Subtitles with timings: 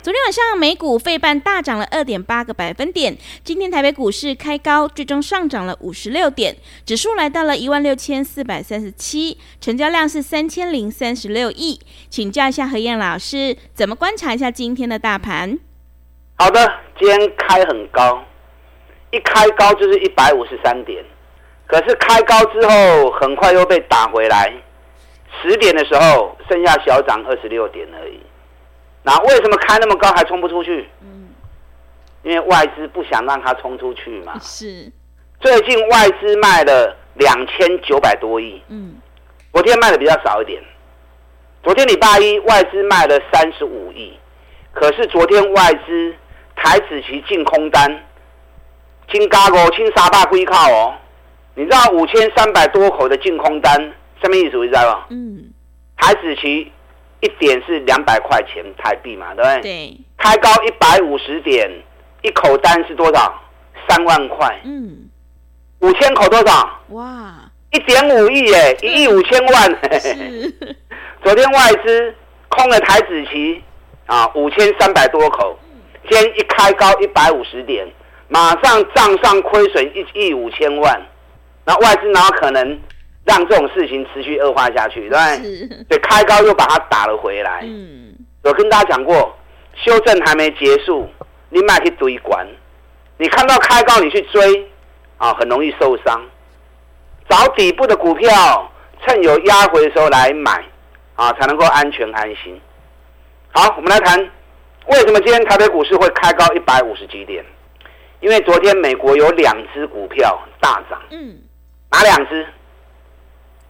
[0.00, 11.80] 昨天晚上美股费半大涨了二点八个百分点，今天台北股市开高，最终上涨了五十六点，指数来到了一万六千四百三十七，成交量是三千零三十六亿。
[12.08, 15.58] 请教一下何燕老师，怎么观察一下今天的大盘？
[16.36, 18.22] 好的，今天开很高，
[19.10, 21.04] 一开高就是一百五十三点，
[21.66, 24.52] 可是开高之后很快又被打回来，
[25.42, 28.20] 十点的时候剩下小涨二十六点而已。
[29.02, 30.88] 那为什么开那么高还冲不出去？
[31.00, 31.28] 嗯，
[32.22, 34.38] 因为外资不想让它冲出去嘛。
[34.40, 34.92] 是，
[35.40, 38.62] 最近外资卖了两千九百多亿。
[38.68, 38.96] 嗯，
[39.52, 40.62] 昨天卖的比较少一点。
[41.62, 44.18] 昨天礼拜一外资卖了三十五亿，
[44.72, 46.14] 可是昨天外资
[46.54, 48.04] 台子期净空单，
[49.10, 50.94] 金嘎哥清沙大龟靠哦。
[51.54, 53.74] 你知道五千三百多口的净空单
[54.22, 54.56] 什么意思？
[54.58, 55.06] 你知道吗？
[55.10, 55.50] 嗯，
[55.96, 56.72] 台子期。
[57.20, 59.62] 一点是两百块钱台币嘛，对不对？
[59.62, 60.00] 对。
[60.16, 61.70] 开高一百五十点，
[62.22, 63.34] 一口单是多少？
[63.88, 64.60] 三万块。
[64.64, 65.08] 嗯。
[65.80, 66.80] 五千口多少？
[66.90, 67.34] 哇！
[67.70, 70.00] 一点五亿耶，一亿五千万。
[70.00, 70.54] 是。
[71.22, 72.14] 昨天外资
[72.48, 73.62] 空了台子期
[74.06, 75.58] 啊，五千三百多口。
[76.08, 77.86] 今天一开高一百五十点，
[78.28, 81.00] 马上账上亏损一亿五千万。
[81.64, 82.80] 那外资哪有可能？
[83.28, 85.84] 让这种事情持续恶化下去，对不对？
[85.90, 87.60] 对，开高又把它打了回来。
[87.62, 89.36] 嗯，我跟大家讲过，
[89.74, 91.06] 修正还没结束，
[91.50, 92.46] 你买去追管。
[93.18, 94.66] 你看到开高，你去追，
[95.18, 96.24] 啊，很容易受伤。
[97.28, 98.72] 找底部的股票，
[99.04, 100.64] 趁有压回的时候来买，
[101.14, 102.58] 啊，才能够安全安心。
[103.52, 104.18] 好，我们来谈，
[104.86, 107.44] 为什么今天台北股市会开高一百五十几点？
[108.20, 110.98] 因为昨天美国有两只股票大涨。
[111.10, 111.36] 嗯，
[111.90, 112.46] 哪两只？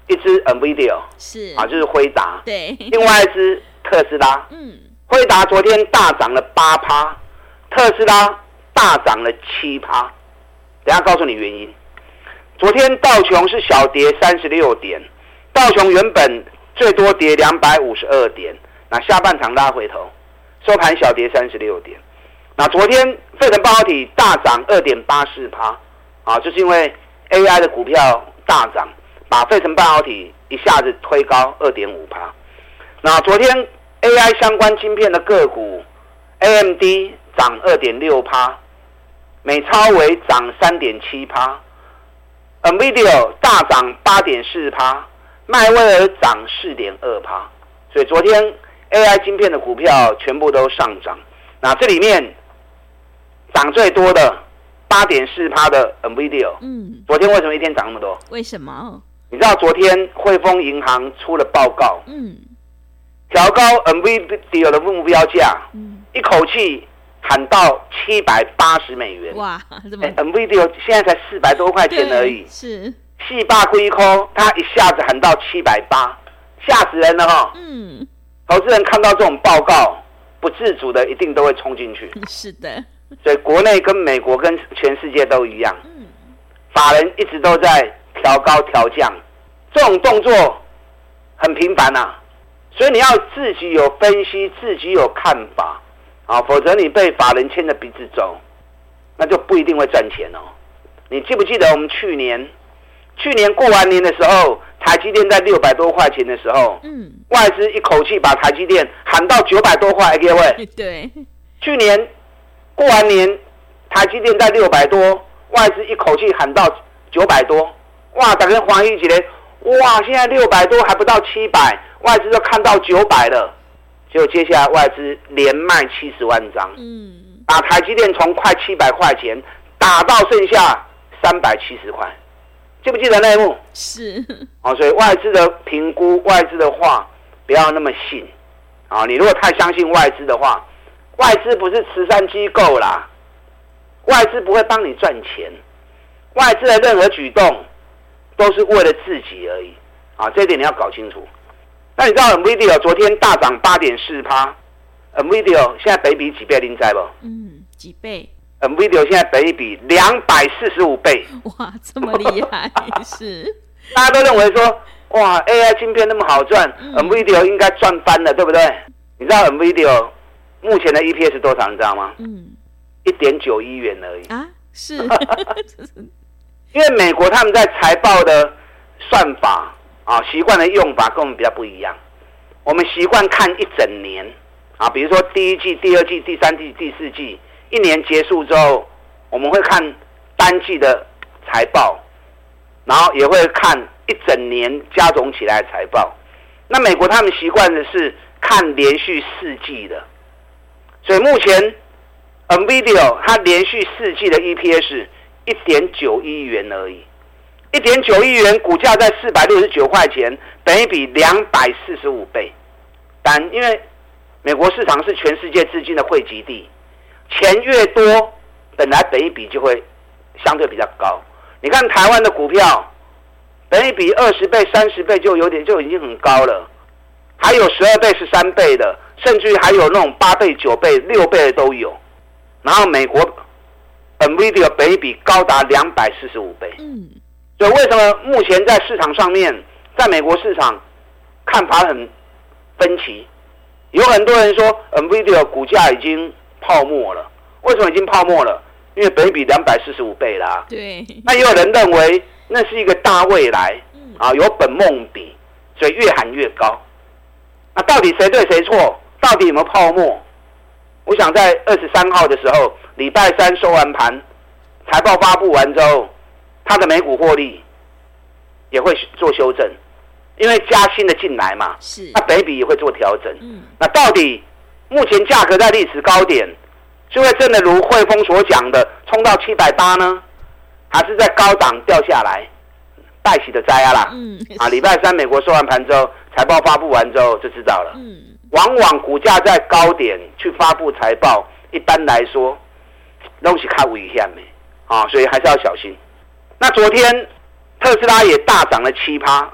[0.09, 2.43] 一只 NVIDIA 是啊，就是辉达。
[2.45, 4.47] 对， 另外一只特斯拉。
[4.51, 7.17] 嗯，辉达昨天大涨了八趴，
[7.71, 8.39] 特斯拉
[8.73, 10.13] 大涨了七趴。
[10.85, 11.73] 等下告诉你原因。
[12.59, 15.01] 昨天道琼是小跌三十六点，
[15.53, 16.45] 道琼原本
[16.75, 18.57] 最多跌两百五十二点，
[18.91, 20.11] 那下半场拉回头，
[20.67, 22.01] 收盘小跌三十六点。
[22.57, 23.07] 那昨天
[23.39, 25.79] 费城半导体大涨二点八四趴，
[26.25, 26.93] 啊，就是因为
[27.31, 28.89] AI 的股票大涨。
[29.29, 32.33] 把费城半导体一下子推高二点五趴，
[33.03, 33.69] 那昨天
[34.01, 35.83] AI 相关晶片的个股
[36.39, 36.83] ，AMD
[37.37, 38.57] 涨二点六趴，
[39.43, 41.61] 美超微涨三点七趴
[42.63, 45.07] ，NVIDIA 大涨八点四趴，
[45.47, 47.49] 迈威尔涨四点二趴，
[47.93, 48.43] 所以昨天
[48.91, 51.19] AI 晶片的股票全部都上涨。
[51.61, 52.35] 那这里面
[53.53, 54.37] 涨最多的
[54.89, 58.19] 八点四趴的 NVIDIA，嗯，昨天为什么一天涨那么多？
[58.31, 59.03] 为什么？
[59.31, 62.35] 你知道昨天汇丰银行出了报告，嗯，
[63.29, 66.89] 调高 NVIDIA 的目标价，嗯，一口气
[67.21, 72.91] 喊到七百八十美元，哇，这么、欸、NVIDIA 现在才四百多块钱而已，是，
[73.29, 76.19] 细霸亏一空，他一下子喊到七百八，
[76.67, 78.09] 吓死人了哈，嗯，
[78.47, 80.03] 投资人看到这种报告，
[80.41, 82.83] 不自主的一定都会冲进去， 是的，
[83.23, 86.07] 所以国内跟美国跟全世界都一样，嗯，
[86.73, 87.95] 法人一直都在。
[88.23, 89.13] 调高调降，
[89.75, 90.63] 这种动作
[91.37, 92.15] 很频繁呐，
[92.71, 95.81] 所以你要自己有分析，自己有看法。
[96.27, 98.37] 啊，否则你被法人牵着鼻子走，
[99.17, 100.41] 那就不一定会赚钱哦。
[101.09, 102.47] 你记不记得我们去年，
[103.17, 111.11] 去年过完年的时候，台积电在六百多块钱的时候，嗯，外资一口气把台积电喊到九百多块，各位， 对，
[111.63, 112.09] 去年
[112.75, 113.39] 过完年，
[113.89, 114.99] 台积电在六百多，
[115.53, 116.69] 外资一口气喊到
[117.11, 117.75] 九百多。
[118.19, 118.35] 哇！
[118.35, 119.17] 大家欢喜起来，
[119.63, 120.03] 哇！
[120.05, 123.55] 现在六百多还不到七百，外资都看到九百了。
[124.13, 129.41] 结果接下来外资连卖七十万张，嗯，把台积电从快七百块钱
[129.79, 130.85] 打到剩下
[131.23, 132.09] 三百七十块，
[132.85, 133.57] 记不记得那一幕？
[133.73, 134.25] 是。
[134.63, 137.07] 哦，所以外资的评估，外资的话
[137.47, 138.27] 不要那么信。
[138.89, 140.65] 啊，你如果太相信外资的话，
[141.19, 143.07] 外资不是慈善机构啦，
[144.07, 145.53] 外资不会帮你赚钱。
[146.35, 147.65] 外资的任何举动
[148.39, 149.75] 都是为了自己而已
[150.17, 151.23] 啊，这一点你要搞清楚。
[151.97, 154.55] 那你知道 NVIDIA 昨天大涨八点四趴
[155.17, 156.59] ，NVIDIA 现在北比几倍？
[156.61, 157.01] 您在不？
[157.23, 158.29] 嗯，几倍
[158.61, 161.27] ？NVIDIA 现在北比两百四十五倍。
[161.59, 162.71] 哇，这么厉害！
[163.05, 163.45] 是，
[163.95, 168.63] 大家都认为说，哇，AI 晶片那么好赚，嗯，NVIDIA 应该赚翻了，对不对？
[169.19, 170.09] 你知道 NVIDIA
[170.63, 171.69] 目前的 EPS 多少？
[171.69, 172.13] 你知道吗？
[172.19, 172.53] 嗯，
[173.05, 174.49] 一点九一元而已啊。
[174.73, 174.97] 是，
[176.73, 178.53] 因为美国他们在财报的
[178.99, 179.75] 算法。
[180.09, 181.95] 啊，习惯的用法跟我们比较不一样。
[182.65, 184.27] 我们习惯看一整年，
[184.79, 187.39] 啊，比如说第一季、第二季、第三季、第四季，
[187.69, 188.89] 一年结束之后，
[189.29, 189.95] 我们会看
[190.35, 191.07] 单季的
[191.47, 192.03] 财报，
[192.87, 196.17] 然后也会看一整年加总起来的财报。
[196.69, 200.03] 那美国他们习惯的是看连续四季的，
[201.03, 201.75] 所以目前
[202.49, 205.07] NVIDIA 它连续四季的 EPS
[205.49, 207.03] 一点九亿元而已。
[207.73, 212.53] 一点九亿元，股价在四百六十九块钱，等于比两百四十五倍。
[213.23, 213.81] 但因为
[214.43, 216.69] 美国市场是全世界资金的汇集地，
[217.31, 218.33] 钱越多，
[218.77, 219.83] 本来等一比就会
[220.45, 221.21] 相对比较高。
[221.61, 222.93] 你看台湾的股票，
[223.69, 226.69] 等一比二十倍、三十倍就有点就已经很高了，
[227.37, 231.95] 还有十二倍、十三倍的，甚至于还有那种八倍、九倍、六倍的都有。
[232.63, 233.23] 然后美国
[234.39, 236.73] NVIDIA 本益比高达两百四十五倍。
[236.79, 237.11] 嗯。
[237.59, 239.53] 所以为什么目前在市场上面，
[239.97, 240.81] 在美国市场
[241.45, 242.09] 看法很
[242.79, 243.27] 分歧？
[243.91, 247.29] 有很多人说，NVIDIA 股价已经泡沫了。
[247.63, 248.63] 为什么已经泡沫了？
[248.95, 250.65] 因为本益比两百四十五倍啦。
[250.69, 251.05] 对。
[251.25, 253.81] 那也有人认为那是一个大未来，
[254.19, 255.35] 啊，有本梦比，
[255.77, 256.81] 所以越喊越高。
[257.75, 259.01] 那到底谁对谁错？
[259.21, 260.21] 到底有没有泡沫？
[261.05, 264.23] 我想在二十三号的时候，礼拜三收完盘，
[264.91, 266.09] 财报发布完之后。
[266.71, 267.65] 它的每股获利
[268.69, 269.67] 也会做修正，
[270.37, 273.35] 因为加薪的进来嘛，是，那本益比也会做调整。
[273.41, 274.45] 嗯，那到底
[274.91, 276.47] 目前价格在历史高点，
[277.09, 280.23] 就会真的如汇丰所讲的冲到七百八呢，
[280.91, 282.47] 还是在高档掉下来？
[283.23, 284.11] 带喜的灾啊啦！
[284.13, 287.93] 嗯，啊，礼拜三美国收完盘之后，财报发布完之后就知道了。
[287.97, 292.59] 嗯，往往股价在高点去发布财报，一般来说
[293.43, 294.43] 东西看危险的
[294.89, 295.97] 啊，所以还是要小心。
[296.59, 297.27] 那昨天
[297.81, 299.49] 特斯拉也大涨了七趴，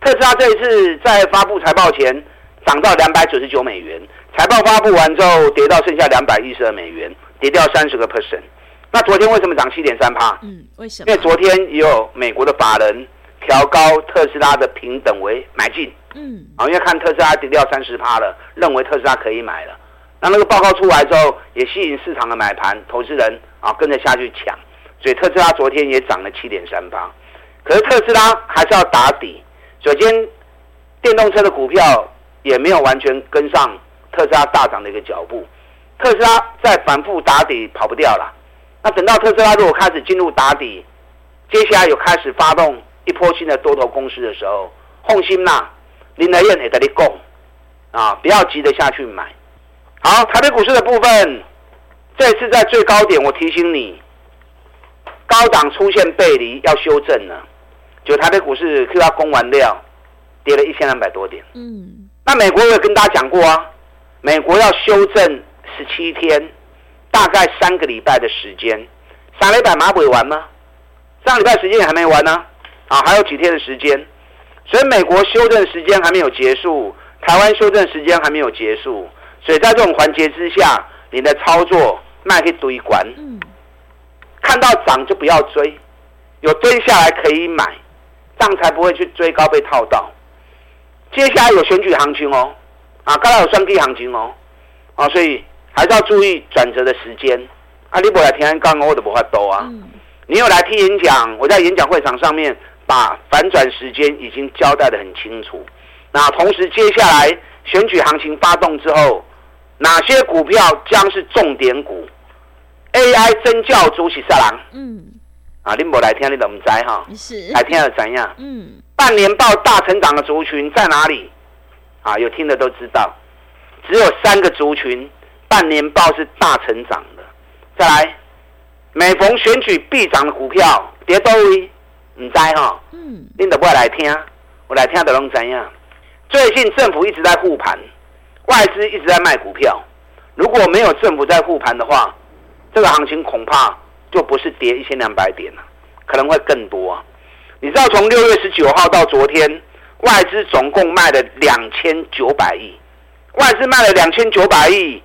[0.00, 2.24] 特斯拉这一次在发布财报前
[2.64, 4.00] 涨到两百九十九美元，
[4.36, 8.42] 财报发布完之后跌到剩下两百一十二美元，跌掉三十个 percent。
[8.92, 10.38] 那昨天为什么涨七点三趴？
[10.42, 11.10] 嗯，为什么？
[11.10, 13.06] 因为昨天也有美国的法人
[13.46, 19.76] 调高特斯拉的平等为买进，嗯，啊，因为看特斯拉跌掉三十趴了，认为特斯拉可以买了。
[20.20, 24.58] 那那个报告出来之后，也吸引市场的买盘，投资人啊跟着下去抢。
[25.02, 27.10] 所以特斯拉昨天也涨了七点三八，
[27.64, 29.42] 可是特斯拉还是要打底。
[29.82, 30.28] 首先，
[31.00, 32.06] 电动车的股票
[32.42, 33.78] 也没有完全跟上
[34.12, 35.46] 特斯拉大涨的一个脚步，
[35.98, 38.30] 特斯拉在反复打底跑不掉了。
[38.82, 40.84] 那等到特斯拉如果开始进入打底，
[41.50, 44.70] 接下来有开始发动一波新的多头攻势的时候，
[45.08, 45.70] 放心啦，
[46.16, 47.10] 林德燕也在你讲
[47.92, 49.26] 啊，不要急着下去买。
[50.02, 51.42] 好，台北股市的部分，
[52.20, 53.98] 这次在最高点，我提醒你。
[55.26, 57.42] 高档出现背离，要修正了。
[58.04, 59.74] 就台北股市 Q 要攻完料，
[60.44, 61.42] 跌了一千两百多点。
[61.54, 63.70] 嗯，那美国我也跟大家讲过啊，
[64.20, 65.42] 美国要修正
[65.78, 66.46] 十七天，
[67.10, 68.86] 大概三个礼拜的时间。
[69.40, 70.44] 三礼拜马尾完吗？
[71.24, 72.32] 上礼拜时间也还没完呢，
[72.88, 74.06] 啊，啊，还有几天的时间。
[74.66, 79.08] 所以美国修正时间还没有结束，台湾修正时间还没有结束。
[79.42, 83.06] 所以在这种环节之下，你的操作卖去堆关。
[83.16, 83.40] 嗯。
[84.42, 85.78] 看到涨就不要追，
[86.40, 87.64] 有蹲下来可以买，
[88.38, 90.10] 这样才不会去追高被套到。
[91.14, 92.54] 接下来有选举行情哦，
[93.04, 94.32] 啊，刚才有双 K 行情哦，
[94.94, 97.38] 啊，所以还是要注意转折的时间。
[97.90, 99.68] 啊，你不来听刚刚我都不会多啊。
[100.26, 105.64] 你有来听演讲，我在演讲会场上面把反转时间已经交代的很清楚。
[106.12, 109.24] 那同时接下来选举行情发动之后，
[109.82, 110.60] 哪些股票
[110.90, 112.06] 将是重点股
[112.92, 114.60] ？AI 真教主是啥人？
[114.72, 115.04] 嗯，
[115.62, 117.06] 啊，你不来听你都不知哈。
[117.16, 118.30] 是，来听了怎样？
[118.36, 121.30] 嗯，半年报大成长的族群在哪里？
[122.02, 123.10] 啊，有听的都知道，
[123.88, 125.10] 只有三个族群
[125.48, 127.22] 半年报是大成长的。
[127.78, 128.14] 再来，
[128.92, 131.70] 每逢选举必涨的股票，跌多位，
[132.16, 132.78] 唔知哈？
[132.92, 134.14] 嗯，你都不会来听，
[134.66, 135.66] 我来听的拢怎样？
[136.28, 137.78] 最近政府一直在护盘，
[138.50, 139.80] 外资一直在卖股票。
[140.34, 142.12] 如果没有政府在护盘的话，
[142.74, 143.76] 这个行情恐怕
[144.10, 145.62] 就不是跌一千两百点了，
[146.04, 147.02] 可能会更多啊。
[147.60, 149.48] 你知道从六月十九号到昨天，
[149.98, 152.74] 外资总共卖了两千九百亿，
[153.34, 155.00] 外资卖了两千九百亿，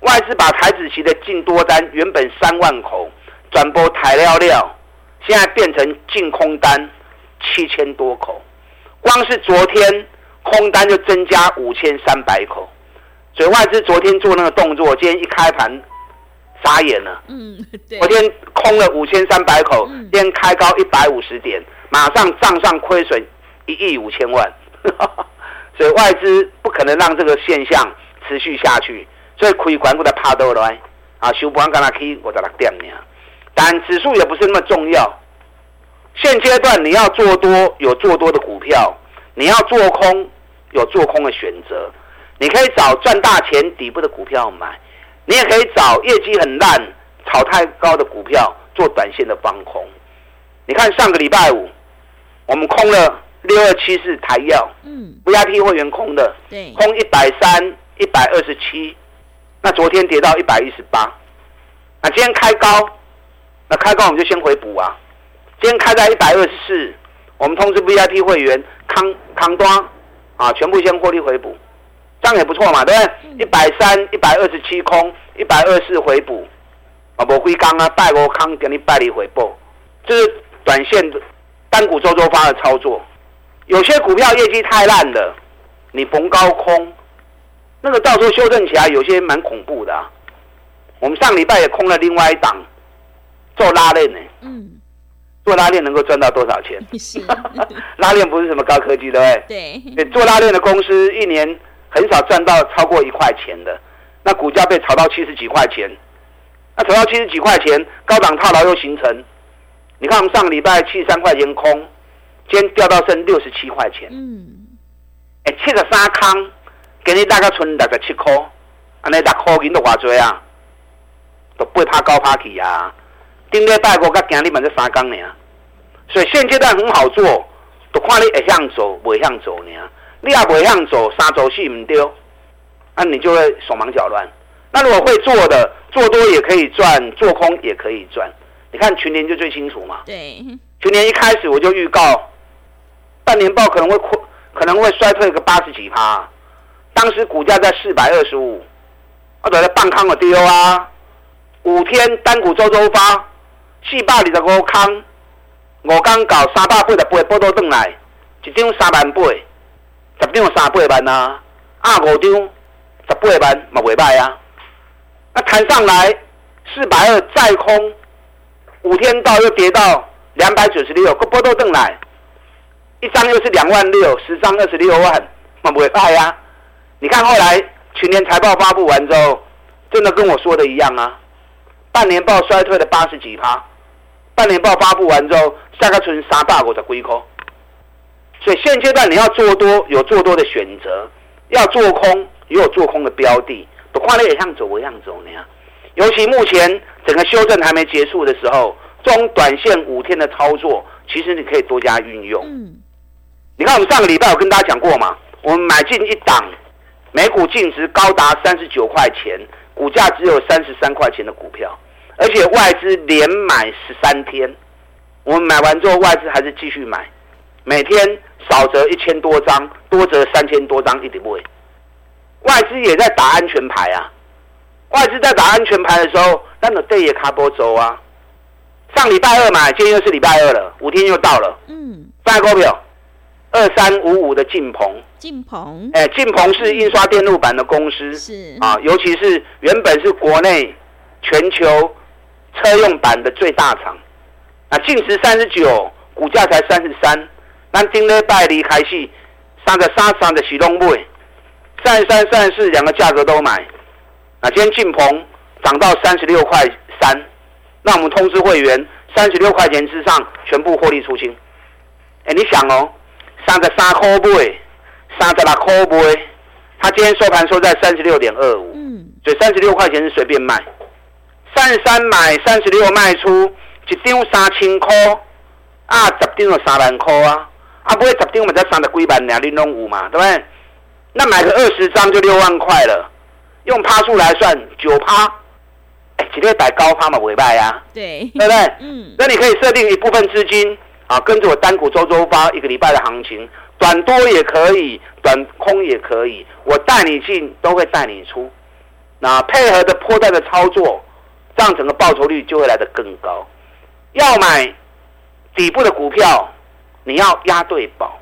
[0.00, 3.10] 外资把台子期的净多单原本三万口
[3.50, 4.74] 转播台料料，
[5.26, 6.90] 现在变成净空单
[7.42, 8.40] 七千多口，
[9.00, 10.06] 光是昨天
[10.44, 12.70] 空单就增加五千三百口。
[13.36, 15.70] 所以外资昨天做那个动作，今天一开盘
[16.64, 17.22] 傻眼了。
[17.28, 17.98] 嗯，对。
[17.98, 23.22] 昨天空了五千三百口，今天开高一百五十点，马上账上亏损
[23.66, 24.52] 一亿五千万。
[25.76, 27.86] 所以外资不可能让这个现象
[28.26, 29.06] 持续下去，
[29.38, 30.80] 所以可以管过来趴多来
[31.18, 32.84] 啊，收盘跟他去我在那点呢。
[33.52, 35.20] 但指数也不是那么重要。
[36.14, 38.96] 现阶段你要做多，有做多的股票；
[39.34, 40.30] 你要做空，
[40.70, 41.90] 有做空的选择。
[42.38, 44.78] 你可以找赚大钱底部的股票买，
[45.24, 46.80] 你也可以找业绩很烂、
[47.26, 49.86] 炒太高的股票做短线的放空。
[50.66, 51.68] 你看上个礼拜五，
[52.46, 58.94] 我们空了六二七四台药，嗯，VIP 会员空的，对，空一百三、一百二十七，
[59.62, 61.10] 那昨天跌到一百一十八，
[62.02, 62.68] 那今天开高，
[63.68, 64.94] 那开高我们就先回补啊。
[65.62, 66.94] 今天开在一百二十四，
[67.38, 69.84] 我们通知 VIP 会员扛扛端
[70.36, 71.56] 啊，全部先获利回补。
[72.26, 73.42] 这样也不错嘛，对不对？
[73.42, 76.44] 一百三、一百二十七空，一百二四回补，
[77.14, 79.56] 啊，不会刚啊，拜我康给你拜你回报，
[80.04, 81.20] 这是短线的
[81.70, 83.00] 单股周周发的操作。
[83.66, 85.36] 有些股票业绩太烂了，
[85.92, 86.92] 你逢高空，
[87.80, 90.10] 那个到时候修正起来，有些蛮恐怖的啊。
[90.98, 92.56] 我们上礼拜也空了另外一档，
[93.56, 94.18] 做拉链呢。
[94.40, 94.72] 嗯。
[95.44, 96.84] 做拉链能够赚到多少钱？
[96.98, 97.20] 是
[97.98, 99.82] 拉链不是什么高科技，对不对？
[99.94, 100.04] 对。
[100.06, 101.56] 做拉链的公司一年。
[101.90, 103.80] 很少赚到超过一块钱的，
[104.22, 105.90] 那股价被炒到七十几块钱，
[106.76, 109.24] 那炒到七十几块钱，高档套牢又形成。
[109.98, 111.72] 你看我们上个礼拜七十三块钱空，
[112.50, 114.08] 今天掉到剩六十七块钱。
[114.10, 114.66] 嗯，
[115.44, 116.50] 哎，七十三空，
[117.02, 118.32] 给你大概存六十七块，
[119.00, 120.42] 安尼六块银都偌济啊，
[121.56, 122.92] 都不会怕高怕起啊。
[123.50, 125.16] 顶礼拜五甲今日嘛这三工呢，
[126.08, 127.24] 所以现阶段很好做，
[127.92, 129.70] 都看你会向走，不会向走呢。
[130.26, 132.12] 你也不会向走，三走四唔丢，
[132.96, 134.28] 那、啊、你就会手忙脚乱。
[134.72, 138.28] 那如果会做的，做多也可以赚，做空也可以赚。
[138.72, 140.00] 你看群联就最清楚嘛。
[140.04, 140.44] 对，
[140.82, 142.28] 群联一开始我就预告，
[143.22, 144.18] 半年报可能会亏，
[144.52, 146.28] 可能会衰退个八十几趴。
[146.92, 148.60] 当时股价在四百二十五，
[149.42, 150.90] 我在半空的丢啊。
[151.62, 153.24] 五天单股周周发，
[153.88, 155.04] 四百二十五空，
[155.84, 157.96] 五刚搞三百八十八波多转来，
[158.44, 159.22] 一张三万八。
[160.20, 161.42] 十张三八万啊，
[161.80, 162.32] 啊五张
[163.08, 164.36] 十八万嘛未歹啊。
[165.34, 166.14] 那弹上来
[166.74, 167.92] 四百二再空，
[168.82, 171.98] 五天到又跌到两百九十六，个波都登来，
[173.00, 175.28] 一张又是两万六，十张二十六万
[175.62, 176.34] 嘛未歹啊。
[176.98, 177.62] 你看后来
[177.94, 179.42] 去年财报发布完之后，
[179.90, 181.18] 真的跟我说的一样啊，
[181.92, 183.62] 半年报衰退了八十几趴，
[184.34, 187.14] 半年报发布完之后，下个存三百五十几块。
[188.40, 190.90] 所以现阶段你要做多，有做多的选择；
[191.48, 193.66] 要做空，也有做空的标的。
[193.92, 195.44] 不看你也像走，我像走那样。
[195.94, 202.44] 尤其目前整个修正还没结束的时候，这种短线五天的操作，其实你可以多加运用。
[202.46, 202.76] 嗯。
[203.56, 205.16] 你看我们上个礼拜有跟大家讲过嘛？
[205.42, 206.44] 我们买进一档，
[207.12, 209.40] 每股净值高达三十九块钱，
[209.74, 211.76] 股价只有三十三块钱的股票，
[212.18, 214.54] 而且外资连买十三天。
[215.24, 217.08] 我们买完之后，外资还是继续买，
[217.66, 218.18] 每天。
[218.48, 221.42] 少则一千多张，多则三千多张，一点不会。
[222.42, 224.12] 外资也在打安全牌啊！
[224.90, 228.00] 外资在打安全牌的时候，那个对也卡波走啊。
[228.94, 231.58] 上礼拜二买，今天又是礼拜二了，五天又到了。
[231.66, 232.06] 嗯。
[232.22, 232.80] 大股票
[233.50, 235.02] 二三五五的晋鹏。
[235.18, 235.90] 晋鹏。
[235.92, 238.14] 哎，晋鹏是印刷电路板的公司。
[238.16, 238.56] 是。
[238.60, 240.72] 啊，尤其是原本是国内
[241.20, 241.66] 全球
[242.54, 243.98] 车用板的最大厂。
[244.68, 247.28] 啊，净值三十九，股价才三十三。
[247.76, 249.06] 咱今礼拜二开始，
[249.66, 250.86] 三个三三的启动买，
[251.84, 253.62] 三十三、三十四两个价格都买。
[254.40, 255.26] 那今天晋鹏
[255.62, 256.58] 涨到三十六块
[256.98, 257.22] 三，
[257.82, 261.30] 那我们通知会员，三十六块钱之上全部获利出清。
[262.24, 262.90] 哎，你想哦，
[263.46, 264.58] 三十三块买，
[265.20, 266.20] 三十六块买，
[266.80, 270.58] 他今天收盘收在三十六点二五，嗯，所以三十六块钱是随便卖，
[271.54, 273.54] 三十三买，三十六卖出，
[273.90, 274.96] 一张三千块，
[275.88, 277.50] 啊，十张就三万块啊。
[277.86, 280.44] 啊，不会十张，我们才三十几万两，你拢有嘛，对不对？
[281.12, 283.10] 那买个二十张就六万块了，
[283.64, 285.24] 用趴数来算，九趴，
[286.16, 288.72] 哎，几天摆高趴嘛，尾巴呀，对，对不对？
[288.80, 290.76] 嗯，那你可以设定一部分资金
[291.06, 298.50] 啊，跟着我单股周周发一个礼拜的行情，短多也可以，短空也可以，我带你进，都会带你出。
[299.20, 301.02] 那配合的波段的操作，
[301.56, 303.46] 这样整个报酬率就会来得更高。
[304.12, 304.74] 要买
[305.54, 306.52] 底部的股票，
[307.06, 308.18] 你要押对宝。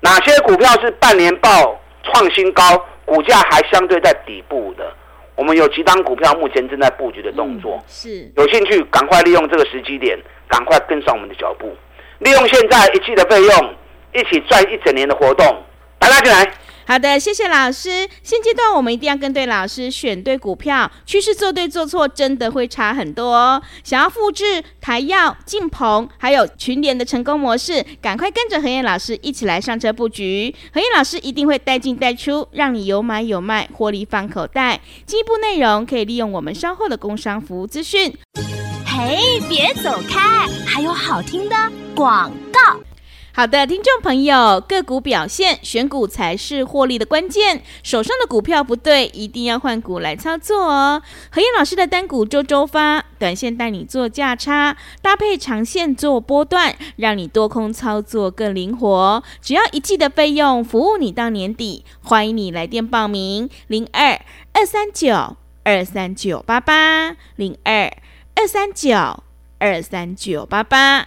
[0.00, 2.62] 哪些股票是半年报创新高，
[3.04, 4.92] 股价还相对在底部的？
[5.34, 11.74] 我们有几档股票目前正在布局的动作，嗯、是有兴趣赶快利用这个时机点，赶快跟上我们的脚步，
[12.18, 13.74] 利用现在一季的费用，
[14.12, 15.62] 一起赚一整年的活动，
[15.98, 16.44] 大家进来。
[16.90, 18.08] 好的，谢谢老师。
[18.20, 23.62] 现阶段我们一定要跟对老师，选对股票，趋势做对做错真的会差很多哦。
[23.84, 30.52] 想要复制台耀、晋鹏还有群联的成功模式，赶快跟着何燕老师一起来上车布局。
[30.74, 34.80] 何燕老师一定会带进带出，让你有买有卖，获利放口袋。
[35.06, 38.12] 进一步内容可以利用我们稍后的工商服务资讯。
[38.84, 41.54] 嘿，别走开，还有好听的
[41.94, 42.80] 广告。
[43.32, 47.62] 好的，听众朋友，个股表现，选股才是获利的关键。
[47.84, 51.00] 手上的股票不对，一定要换股来操作哦。
[51.30, 59.22] 何燕老师的单股周周发，短线带你做价差，搭配长线做波段，让你多空操作更灵活。
[59.40, 61.84] 只要一季的费用，服务你到年底。
[62.02, 64.20] 欢迎你来电报名：零二
[64.52, 67.96] 二三九二三九八八零二
[68.34, 69.22] 二三九。
[69.62, 71.06] 二三九八八，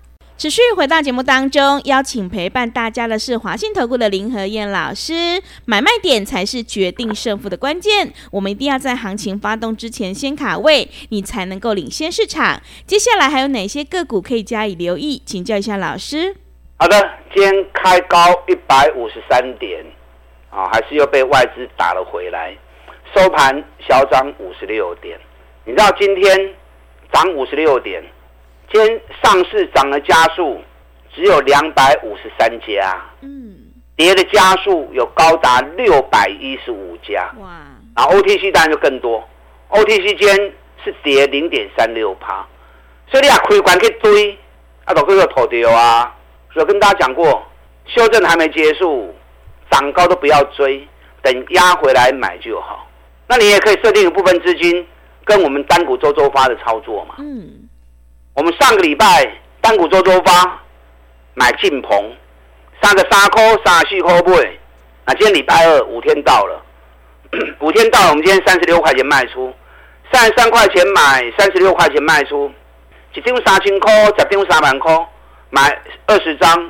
[0.41, 5.39] 持续回到节目当中，邀请陪伴大家的是华信投顾的林和燕老师。
[5.65, 12.59] 买卖点才是决定胜负的关键，我们一定要在行情发动之前先卡位，你才能够领先市场。
[12.87, 15.21] 接下来还有哪些个股可以加以留意？
[15.23, 16.35] 请教一下老师。
[16.79, 16.99] 好的，
[17.35, 19.85] 今天开高一百五十三点，
[20.49, 22.57] 啊，还是又被外资打了回来。
[23.15, 25.19] 收盘小涨五十六点，
[25.65, 26.35] 你知道今天
[27.13, 28.03] 涨五十六点，
[28.71, 30.61] 今天上市涨的家数
[31.13, 33.55] 只有两百五十三家，嗯，
[33.97, 37.49] 跌的家数有高达六百一十五家，哇，
[37.95, 39.21] 然后 OTC 当然就更多
[39.69, 40.53] ，OTC 间
[40.83, 42.47] 是跌零点三六趴，
[43.09, 44.37] 所以你啊开关去追，
[44.85, 46.15] 啊都可以脱掉啊，
[46.53, 47.43] 所以跟大家讲过，
[47.85, 49.13] 修正还没结束，
[49.69, 50.87] 涨高都不要追，
[51.21, 52.87] 等压回来买就好。
[53.27, 54.87] 那你也可以设定一部分资金，
[55.25, 57.15] 跟我们单股周周发的操作嘛。
[57.19, 57.60] 嗯，
[58.61, 59.27] 上个礼拜
[59.59, 60.61] 单股周周发
[61.33, 62.15] 买进鹏，
[62.79, 64.31] 三个三块三四块不？
[65.03, 66.61] 那今天礼拜二五天到了，
[67.59, 69.51] 五天到了，我们今天三十六块钱卖出，
[70.13, 72.51] 三十三块钱买，三十六块钱卖出，
[73.15, 75.07] 一张三千块，十张三万块，
[75.49, 76.69] 买二十张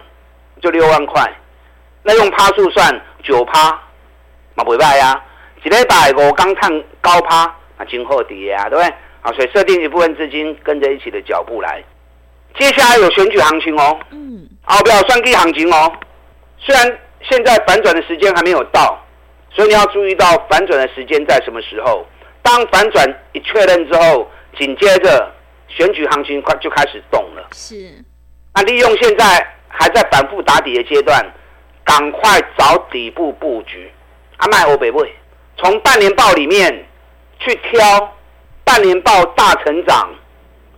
[0.61, 1.29] 就六万块，
[2.03, 3.69] 那用趴数算九趴，
[4.55, 5.21] 嘛不败呀。
[5.63, 7.39] 一礼拜五刚探高趴
[7.77, 8.95] 啊，今后跌啊，对不对？
[9.21, 11.83] 啊，所以设定一部分资金跟着一起的脚步来。
[12.57, 15.91] 接下来有选举行情哦，嗯，啊，不要算计行情哦。
[16.57, 18.99] 虽然现在反转的时间还没有到，
[19.51, 22.05] 所以你要注意到反转的时间在什么时候。
[22.41, 25.31] 当反转一确认之后，紧接着
[25.67, 27.47] 选举行情快就开始动了。
[27.53, 27.75] 是，
[28.55, 29.25] 那利用现在
[29.67, 31.23] 还在反复打底的阶段，
[31.85, 33.91] 赶快找底部布局。
[34.37, 35.13] 阿麦欧北位。
[35.57, 36.85] 从半年报里面
[37.37, 38.17] 去挑
[38.63, 40.09] 半年报大成长，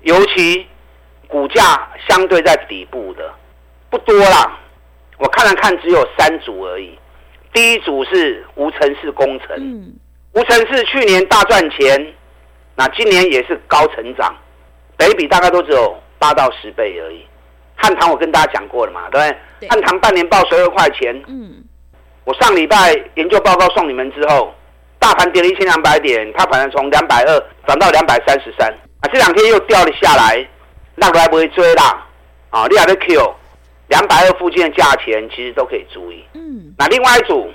[0.02, 0.65] 尤其
[1.28, 3.32] 股价相对在底部的
[3.89, 4.60] 不多啦。
[5.17, 6.98] 我看了看，只有三组而已。
[7.54, 9.93] 第一组是无尘室工程，嗯、
[10.34, 12.13] 无尘室去年大赚钱，
[12.76, 14.36] 那今年也是高成长，
[14.98, 17.26] 本益比大概都只有八到十倍而已。
[17.76, 19.69] 汉唐我跟大家讲过了嘛，对不对？
[19.69, 21.63] 汉唐半年报十二块钱，嗯，
[22.24, 24.54] 我上礼拜研究报告送你们之后。
[25.04, 29.10] 大盘跌了一千两百点，它反而从两百二涨到两百三十三啊！
[29.12, 30.48] 这两天又掉了下来，
[30.96, 32.08] 那个还不会追啦
[32.52, 32.66] 啊！
[32.70, 33.36] 你还在 Q
[33.89, 36.24] 两百二附近的价钱，其实都可以注意。
[36.36, 37.52] 嗯，那另外一组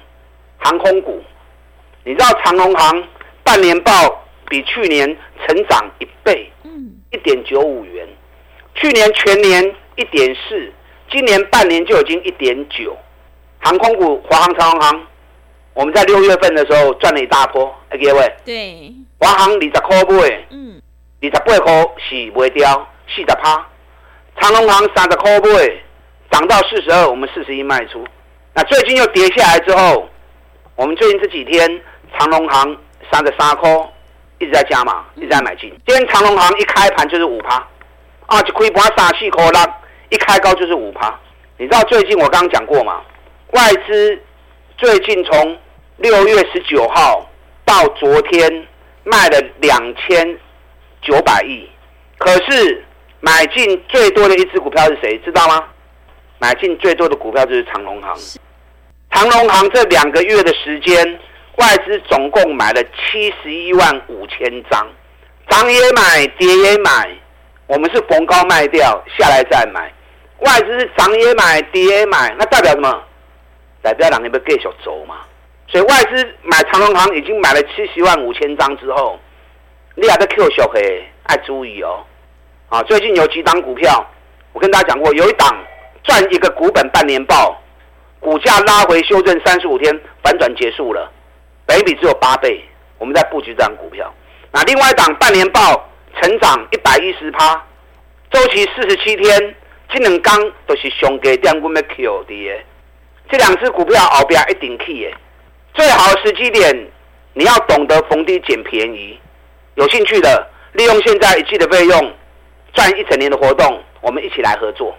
[0.59, 1.23] 航空股，
[2.05, 3.03] 你知道长龙航
[3.43, 3.93] 半年报
[4.51, 8.07] 比去年成长一倍，嗯，一点九五元，
[8.75, 10.71] 去年全年一点四，
[11.11, 12.95] 今年半年就已经一点九。
[13.61, 15.07] 航空股华航、长荣航。
[15.79, 18.37] 我们在六月份的时候赚了一大波，哎各位。
[18.45, 18.93] 对。
[19.21, 20.83] 华航二十块买，嗯。
[21.23, 23.65] 二十八块是卖掉四十趴，
[24.41, 25.49] 长隆航三十块卖，
[26.33, 28.05] 涨到四十二，我们四十一卖出。
[28.55, 30.09] 那最近又跌下来之后，
[30.75, 31.81] 我们最近这几天
[32.19, 32.77] 长隆航
[33.13, 33.71] 三十三块
[34.41, 35.73] 一直在加码，一直在买进。
[35.87, 37.65] 今天长隆航一开盘就是五趴，
[38.27, 41.17] 啊，就亏盘三四块啦，一开高就是五趴。
[41.57, 43.01] 你知道最近我刚刚讲过吗？
[43.53, 44.21] 外资
[44.77, 45.57] 最近从
[45.99, 47.29] 六月十九号
[47.65, 48.67] 到昨天
[49.03, 50.39] 卖了两千
[51.03, 51.69] 九百亿，
[52.19, 52.85] 可是
[53.19, 55.19] 买进最多的一只股票是谁？
[55.25, 55.65] 知道吗？
[56.39, 58.17] 买进最多的股票就是长隆行。
[59.11, 61.19] 长隆行这两个月的时间，
[61.57, 64.87] 外资总共买了七十一万五千张，
[65.49, 67.11] 涨也买，跌也买。
[67.67, 69.93] 我们是逢高卖掉，下来再买。
[70.39, 73.03] 外资是涨也买，跌也买，那代表什么？
[73.83, 75.17] 代表两边要继续走嘛。
[75.71, 79.19] 所以外资买长荣航已经买了七十万五千张之后，
[79.95, 82.05] 你还在 Q 小黑，要注意哦。
[82.71, 84.07] 啊，最近有几档股票，
[84.53, 85.49] 我跟大家讲过，有一档
[86.03, 87.61] 赚一个股本半年报，
[88.19, 91.11] 股价拉回修正三十五天，反转结束了，
[91.67, 92.65] 本比只有八倍，
[92.99, 94.13] 我们在布局这档股票。
[94.53, 95.89] 那另外一档半年报
[96.21, 97.63] 成长一百一十趴，
[98.31, 99.55] 周期四十七天。
[99.91, 102.65] 这两天都是上个点我们 Q 的，
[103.31, 105.17] 这两只股票后边一定起的，
[105.79, 106.77] 最好的时机点，
[107.35, 109.17] 你要懂得逢低捡便宜。
[109.77, 112.13] 有兴趣的，利用现在一季的费用
[112.75, 114.93] 赚一整年的活动，我们一起来合作，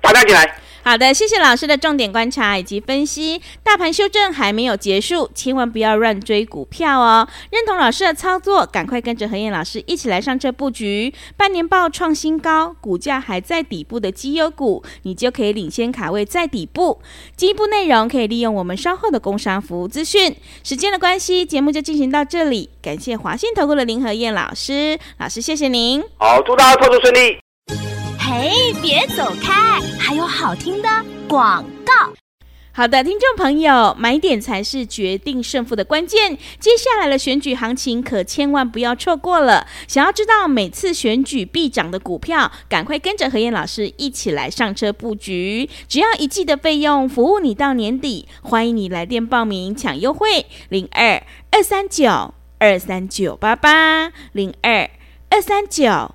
[0.00, 0.42] 大家进来。
[0.88, 3.42] 好的，谢谢老师的重点观察以及分析。
[3.62, 7.28] 大盘修正还没有结束，千万不要乱追股票哦。
[7.50, 11.12] 认同老师的操作，赶快跟着何燕老师一起来上车布局。
[11.36, 17.02] 半年报创新高，股价还在底部的绩优股，你就可以领先卡位在底部。
[17.36, 20.34] 进一步内容可以利用我们稍后的工商服务资讯。
[20.64, 22.70] 时间的关系，节目就进行到这里。
[22.80, 26.02] 感谢华信投顾的林和燕老师，老师谢谢您。
[26.16, 27.47] 好，祝大家操作顺利。
[28.30, 29.80] 嘿，别走开！
[29.98, 30.88] 还有好听的
[31.26, 32.12] 广告。
[32.72, 36.36] 好的，听众朋友，买点才是决定胜负的关键。
[36.60, 39.66] 接下来的选举行情可千万不要错过了。
[39.86, 45.66] 想要知道每次选举必涨的股票，赶快跟着何燕老师一起来上车布局。
[45.88, 48.28] 只要一季的费用，服务你到年底。
[48.42, 54.90] 欢迎你来电报名抢优惠，零二二三九二三九八八零二
[55.30, 56.14] 二三九。